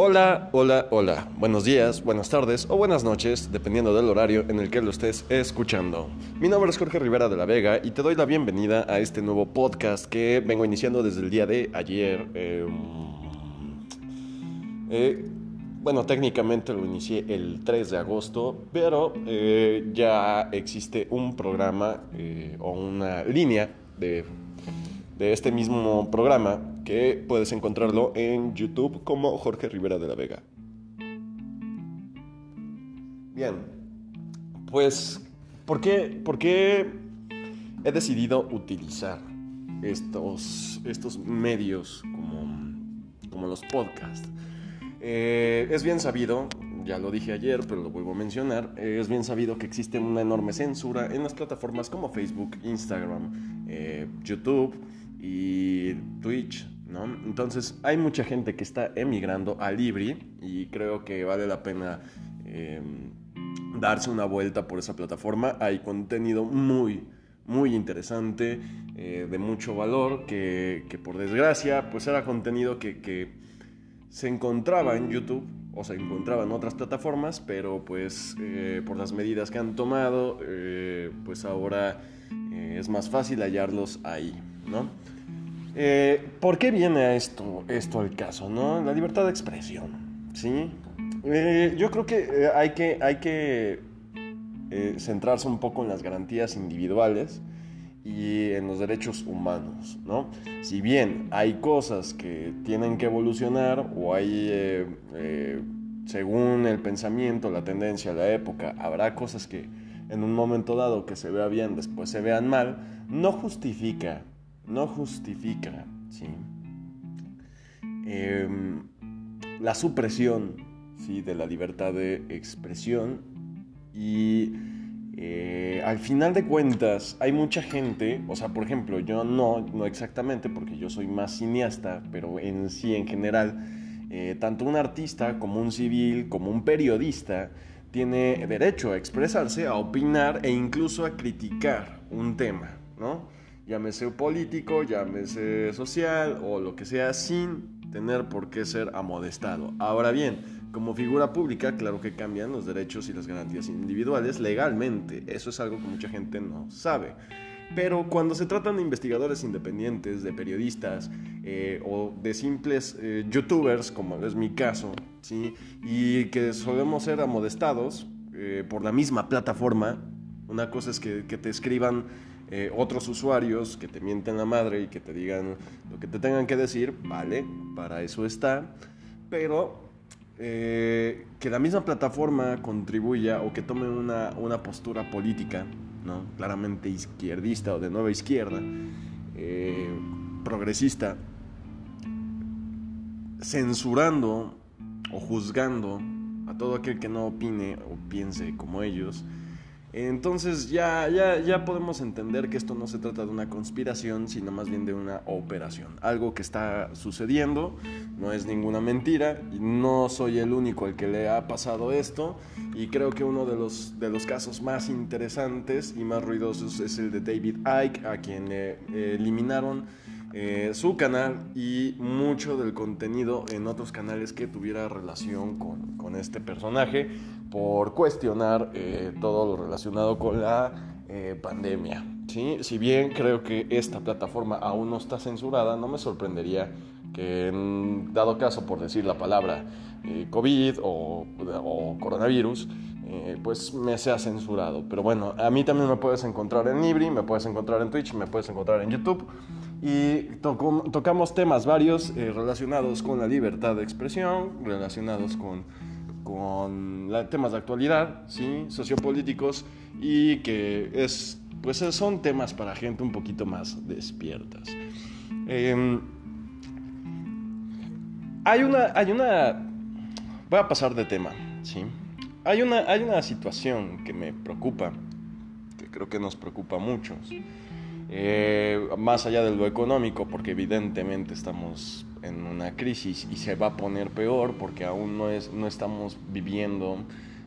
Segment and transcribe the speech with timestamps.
[0.00, 1.26] Hola, hola, hola.
[1.38, 5.24] Buenos días, buenas tardes o buenas noches, dependiendo del horario en el que lo estés
[5.28, 6.08] escuchando.
[6.38, 9.22] Mi nombre es Jorge Rivera de la Vega y te doy la bienvenida a este
[9.22, 12.28] nuevo podcast que vengo iniciando desde el día de ayer.
[12.34, 12.68] Em,
[14.88, 15.24] eh,
[15.82, 22.56] bueno, técnicamente lo inicié el 3 de agosto, pero eh, ya existe un programa eh,
[22.60, 23.68] o una línea
[23.98, 24.24] de
[25.18, 30.42] de este mismo programa que puedes encontrarlo en YouTube como Jorge Rivera de la Vega.
[33.34, 33.56] Bien,
[34.70, 35.20] pues,
[35.64, 36.90] ¿por qué, por qué
[37.84, 39.20] he decidido utilizar
[39.82, 42.76] estos, estos medios como,
[43.30, 44.28] como los podcasts?
[45.00, 46.48] Eh, es bien sabido,
[46.84, 50.20] ya lo dije ayer, pero lo vuelvo a mencionar, es bien sabido que existe una
[50.20, 54.74] enorme censura en las plataformas como Facebook, Instagram, eh, YouTube,
[55.18, 57.04] y Twitch, ¿no?
[57.04, 62.00] Entonces hay mucha gente que está emigrando a Libri y creo que vale la pena
[62.44, 63.10] em,
[63.80, 65.56] darse una vuelta por esa plataforma.
[65.60, 67.04] Hay contenido muy,
[67.46, 68.60] muy interesante,
[68.96, 73.36] eh, de mucho valor, que, por desgracia pues era contenido que,
[74.10, 79.12] se encontraba en YouTube o se encontraba en otras plataformas, pero pues eh, por las
[79.12, 82.00] medidas que han tomado, eh, pues ahora
[82.50, 84.34] es más fácil hallarlos ahí.
[85.74, 88.82] Eh, ¿Por qué viene esto, esto al caso, no?
[88.82, 90.70] La libertad de expresión, ¿sí?
[91.24, 93.80] Eh, yo creo que eh, hay que, hay que
[94.98, 97.40] centrarse un poco en las garantías individuales
[98.04, 100.26] y en los derechos humanos, ¿no?
[100.62, 104.86] Si bien hay cosas que tienen que evolucionar o hay,
[106.06, 109.68] según el pensamiento, la tendencia, la época, habrá cosas que
[110.10, 114.22] en un momento dado que se vea bien, después se vean mal, no justifica
[114.68, 116.26] no justifica ¿sí?
[118.06, 118.82] Em,
[119.60, 120.56] la supresión
[120.96, 121.22] ¿sí?
[121.22, 123.20] de la libertad de expresión
[123.94, 124.52] y
[125.16, 129.84] eh, al final de cuentas hay mucha gente, o sea, por ejemplo, yo no, no
[129.84, 133.66] exactamente porque yo soy más cineasta, pero en sí, en general,
[134.10, 137.50] eh, tanto un artista como un civil, como un periodista,
[137.90, 143.37] tiene derecho a expresarse, a opinar e incluso a criticar un tema, ¿no?
[143.68, 149.74] Llámese político, llámese social o lo que sea, sin tener por qué ser amodestado.
[149.78, 150.38] Ahora bien,
[150.72, 155.22] como figura pública, claro que cambian los derechos y las garantías individuales legalmente.
[155.26, 157.14] Eso es algo que mucha gente no sabe.
[157.74, 161.10] Pero cuando se tratan de investigadores independientes, de periodistas
[161.44, 165.54] eh, o de simples eh, youtubers, como es mi caso, ¿sí?
[165.82, 169.98] y que solemos ser amodestados eh, por la misma plataforma,
[170.48, 172.06] una cosa es que, que te escriban
[172.50, 175.56] eh, otros usuarios que te mienten la madre y que te digan
[175.90, 177.44] lo que te tengan que decir, vale,
[177.76, 178.74] para eso está,
[179.28, 179.88] pero
[180.38, 185.66] eh, que la misma plataforma contribuya o que tome una, una postura política,
[186.04, 186.22] ¿no?
[186.36, 188.60] claramente izquierdista o de nueva izquierda,
[189.36, 189.90] eh,
[190.42, 191.16] progresista,
[193.42, 194.56] censurando
[195.12, 196.00] o juzgando
[196.46, 199.24] a todo aquel que no opine o piense como ellos,
[199.92, 204.50] entonces ya, ya, ya podemos entender que esto no se trata de una conspiración, sino
[204.50, 205.96] más bien de una operación.
[206.02, 207.76] Algo que está sucediendo,
[208.18, 212.36] no es ninguna mentira, no soy el único al que le ha pasado esto,
[212.74, 216.98] y creo que uno de los, de los casos más interesantes y más ruidosos es
[216.98, 219.86] el de David Icke, a quien le eliminaron
[220.34, 226.16] eh, su canal y mucho del contenido en otros canales que tuviera relación con, con
[226.16, 227.08] este personaje
[227.50, 230.72] por cuestionar eh, todo lo relacionado con la
[231.08, 232.04] eh, pandemia.
[232.28, 232.58] ¿sí?
[232.60, 236.70] Si bien creo que esta plataforma aún no está censurada, no me sorprendería
[237.14, 237.50] que
[238.12, 239.64] dado caso por decir la palabra
[240.04, 241.26] eh, COVID o,
[242.00, 242.68] coronavirus,
[243.42, 244.84] pues me sea censurado.
[244.86, 248.12] Pero bueno, a mí también me puedes encontrar en Libri, me puedes encontrar en Twitch,
[248.12, 249.26] me puedes encontrar en YouTube.
[249.80, 255.64] Y tocamos temas varios relacionados con la libertad de expresión, relacionados con
[257.30, 258.66] temas de actualidad, ¿sí?
[258.68, 259.64] sociopolíticos
[260.00, 264.68] y que es, pues son temas para gente un poquito más despiertas.
[265.46, 266.00] Em,
[268.44, 269.66] hay una, hay una,
[270.48, 271.30] voy a pasar de tema,
[271.62, 271.84] ¿sí?
[272.44, 274.92] Hay una, hay una situación que me preocupa,
[275.78, 277.18] que creo que nos preocupa a muchos.
[278.10, 283.68] Eh, más allá de lo económico, porque evidentemente estamos en una crisis y se va
[283.68, 286.98] a poner peor porque aún no, es, no estamos viviendo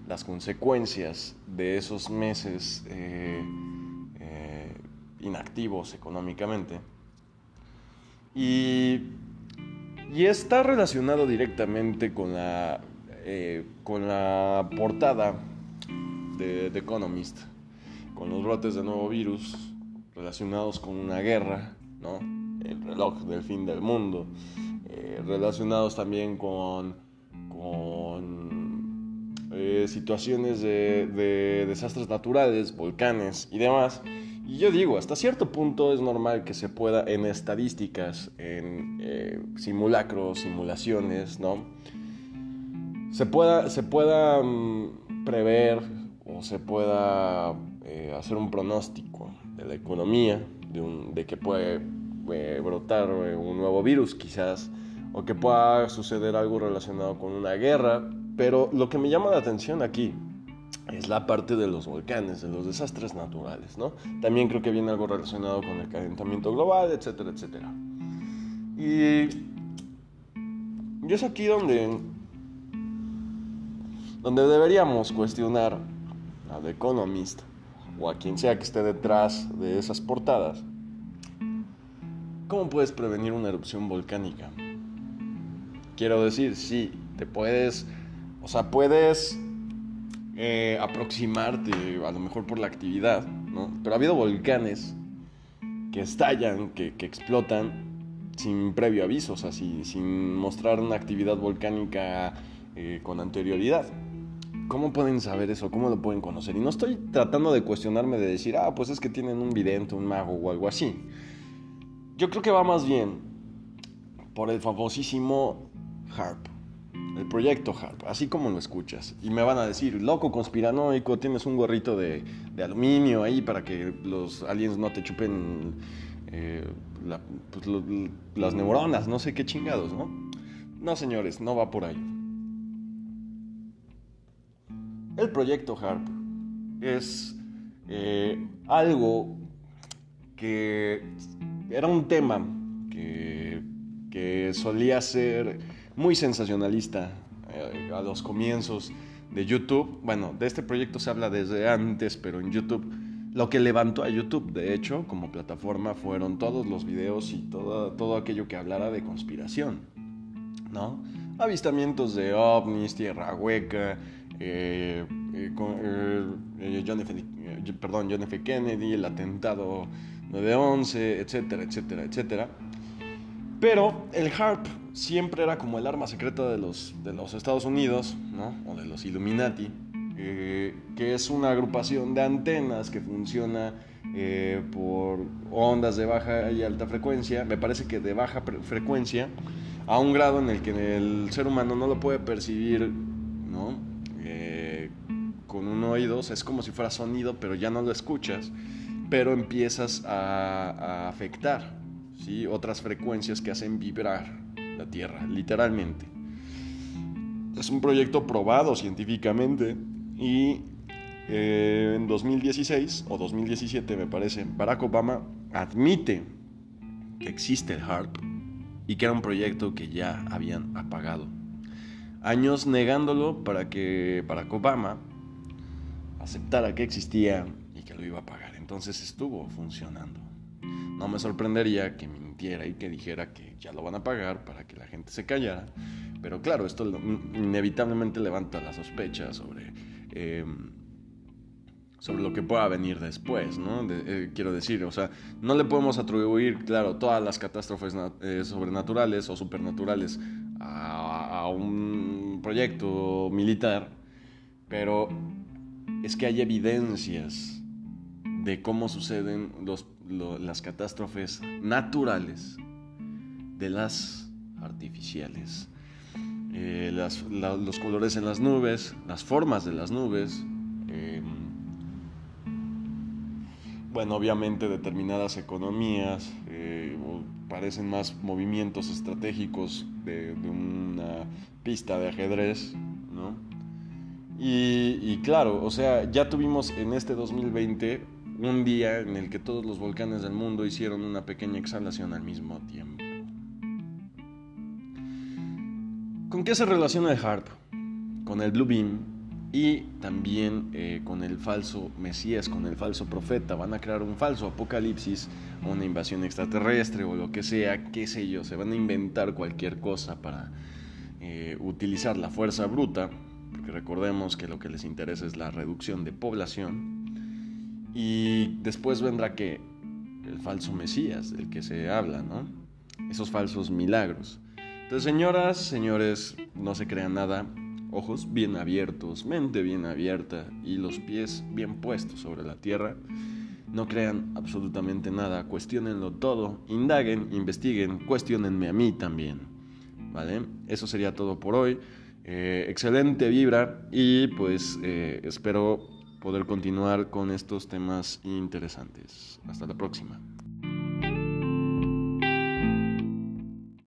[0.07, 3.43] las consecuencias de esos meses eh,
[4.19, 4.73] eh,
[5.21, 6.79] inactivos económicamente.
[8.35, 9.01] Y
[10.13, 12.81] Y está relacionado directamente con la,
[13.23, 15.35] eh, con la portada
[16.37, 17.39] de The Economist,
[18.13, 19.73] con los brotes de nuevo virus
[20.13, 22.40] relacionados con una guerra, ¿no?
[22.65, 24.27] El reloj del fin del mundo,
[24.89, 26.95] eh, relacionados también con,
[27.49, 34.01] con eh, situaciones de, de desastres naturales, volcanes y demás.
[34.47, 39.39] Y yo digo, hasta cierto punto es normal que se pueda en estadísticas, en eh,
[39.55, 41.63] simulacros, simulaciones, ¿no?
[43.11, 45.79] Se pueda, se pueda mm, prever
[46.25, 47.55] o se pueda
[48.17, 51.81] hacer un pronóstico de la economía, de, un, de que puede
[52.31, 54.69] eh, brotar un nuevo virus quizás,
[55.13, 58.01] o que pueda suceder algo relacionado con una guerra.
[58.37, 60.13] Pero lo que me llama la atención aquí
[60.91, 63.93] es la parte de los volcanes, de los desastres naturales, ¿no?
[64.21, 67.71] También creo que viene algo relacionado con el calentamiento global, etcétera, etcétera.
[68.77, 69.29] Y,
[71.07, 71.99] y es aquí donde,
[74.21, 75.77] donde deberíamos cuestionar
[76.49, 77.41] a The Economist
[77.99, 80.63] o a quien sea que esté detrás de esas portadas.
[82.51, 84.49] ¿Cómo puedes prevenir una erupción volcánica?
[85.95, 87.85] Quiero decir, sí, te puedes,
[88.41, 89.39] o sea, puedes
[90.35, 91.71] eh, aproximarte,
[92.05, 93.71] a lo mejor por la actividad, ¿no?
[93.81, 94.93] Pero ha habido volcanes
[95.93, 97.85] que estallan, que, explotan
[98.35, 102.33] sin previo aviso, o sea, sin, mostrar una actividad volcánica
[102.75, 103.85] eh, con anterioridad.
[104.67, 105.71] ¿Cómo pueden saber eso?
[105.71, 106.57] ¿Cómo lo pueden conocer?
[106.57, 109.95] Y no estoy tratando de cuestionarme de decir, ah, pues es que tienen un vidente,
[109.95, 111.01] un mago o algo así.
[112.17, 113.19] Yo creo que va más bien
[114.33, 115.69] por el famosísimo
[116.15, 116.47] HARP,
[117.17, 119.15] el proyecto HARP, así como lo escuchas.
[119.21, 122.23] Y me van a decir, loco conspiranoico, tienes un gorrito de,
[122.63, 125.75] aluminio ahí para que los aliens no te chupen
[126.31, 126.65] eh,
[127.51, 127.67] pues,
[128.35, 130.09] las neuronas, no sé qué chingados, ¿no?
[130.79, 131.97] No, señores, no va por ahí.
[135.17, 136.07] El proyecto HARP
[136.81, 137.35] es
[137.87, 139.35] eh, algo
[140.35, 141.03] que
[141.71, 142.45] era un tema
[142.89, 143.61] que,
[144.09, 145.59] que solía ser
[145.95, 147.11] muy sensacionalista
[147.53, 148.91] eh, a los comienzos
[149.33, 149.99] de YouTube.
[150.03, 152.85] Bueno, de este proyecto se habla desde antes, pero en YouTube,
[153.33, 157.93] lo que levantó a YouTube, de hecho, como plataforma, fueron todos los videos y todo,
[157.93, 159.79] todo aquello que hablara de conspiración,
[160.71, 161.01] ¿no?
[161.37, 163.97] Avistamientos de ovnis, tierra hueca,
[164.39, 165.51] eh, eh,
[166.99, 168.41] F, perdón, John F.
[168.41, 169.87] Kennedy, el atentado
[170.31, 172.49] 9-11, etcétera, etcétera, etcétera.
[173.59, 178.15] Pero el HARP siempre era como el arma secreta de los, de los Estados Unidos,
[178.33, 178.55] ¿no?
[178.65, 179.69] O de los Illuminati,
[180.17, 183.73] eh, que es una agrupación de antenas que funciona
[184.15, 185.19] eh, por
[185.51, 189.29] ondas de baja y alta frecuencia, me parece que de baja frecuencia,
[189.87, 193.75] a un grado en el que el ser humano no lo puede percibir, ¿no?
[194.19, 194.89] Eh,
[195.47, 198.51] con un oído, es como si fuera sonido, pero ya no lo escuchas,
[199.11, 201.77] pero empiezas a, afectar
[202.23, 202.47] ¿sí?
[202.47, 204.39] otras frecuencias que hacen vibrar
[204.77, 206.05] la Tierra, literalmente.
[207.57, 209.75] Es un proyecto probado científicamente
[210.17, 210.61] y
[211.27, 215.21] eh, en 2016 o 2017 me parece, Barack Obama
[215.51, 216.23] admite
[217.19, 218.15] que existe el HARP
[218.87, 221.27] y que era un proyecto que ya habían apagado.
[222.21, 224.99] Años negándolo para que Barack Obama
[226.19, 228.51] aceptara que existía y que lo iba a pagar.
[228.71, 230.21] Entonces estuvo funcionando.
[230.61, 234.65] No me sorprendería que mintiera y que dijera que ya lo van a pagar para
[234.65, 235.65] que la gente se callara.
[236.21, 239.73] Pero claro, esto inevitablemente levanta la sospecha sobre,
[240.11, 240.71] em,
[241.99, 243.85] sobre lo que pueda venir después, ¿no?
[243.91, 245.11] Eh, quiero decir, o sea,
[245.41, 250.17] no le podemos atribuir, claro, todas las catástrofes eh, sobrenaturales o supernaturales
[250.61, 253.89] a un proyecto militar,
[254.69, 255.09] pero
[256.03, 257.60] es que hay evidencias
[258.43, 262.57] de cómo suceden los las catástrofes naturales
[263.57, 264.29] de las
[264.61, 265.69] artificiales.
[266.53, 270.43] Eh, los colores en las nubes, las formas de las nubes,
[270.89, 271.23] em,
[273.93, 276.97] bueno, obviamente determinadas economías, eh,
[277.47, 281.25] parecen más movimientos estratégicos de, una
[281.63, 282.73] pista de ajedrez,
[283.13, 283.35] ¿no?
[284.39, 288.10] Y, y claro, o sea, ya tuvimos en este 2020
[288.49, 292.23] un día en el que todos los volcanes del mundo hicieron una pequeña exhalación al
[292.23, 293.03] mismo tiempo.
[296.29, 297.47] ¿Con qué se relaciona el HARP?
[298.23, 298.99] Con el Blue Beam,
[299.51, 303.55] y también eh, con el falso Mesías, con el falso profeta.
[303.55, 305.27] Van a crear un falso apocalipsis,
[305.65, 308.43] una invasión extraterrestre o lo que sea, qué sé yo.
[308.43, 310.51] Se van a inventar cualquier cosa para
[311.19, 313.09] eh, utilizar la fuerza bruta,
[313.51, 317.00] porque recordemos que lo que les interesa es la reducción de población.
[317.93, 319.59] Y después vendrá que
[320.25, 322.47] el falso Mesías, del que se habla, ¿no?
[323.09, 324.39] Esos falsos milagros.
[324.83, 327.45] Entonces, señoras, señores, no se crean nada
[327.91, 332.95] ojos bien abiertos, mente bien abierta y los pies bien puestos sobre la tierra.
[333.71, 339.41] No crean absolutamente nada, cuestionenlo todo, indaguen, investiguen, cuestionenme a mí también.
[340.11, 340.41] ¿Vale?
[340.67, 341.79] Eso sería todo por hoy.
[342.23, 345.87] Eh, excelente vibra y pues eh, espero
[346.21, 349.39] poder continuar con estos temas interesantes.
[349.47, 350.21] Hasta la próxima.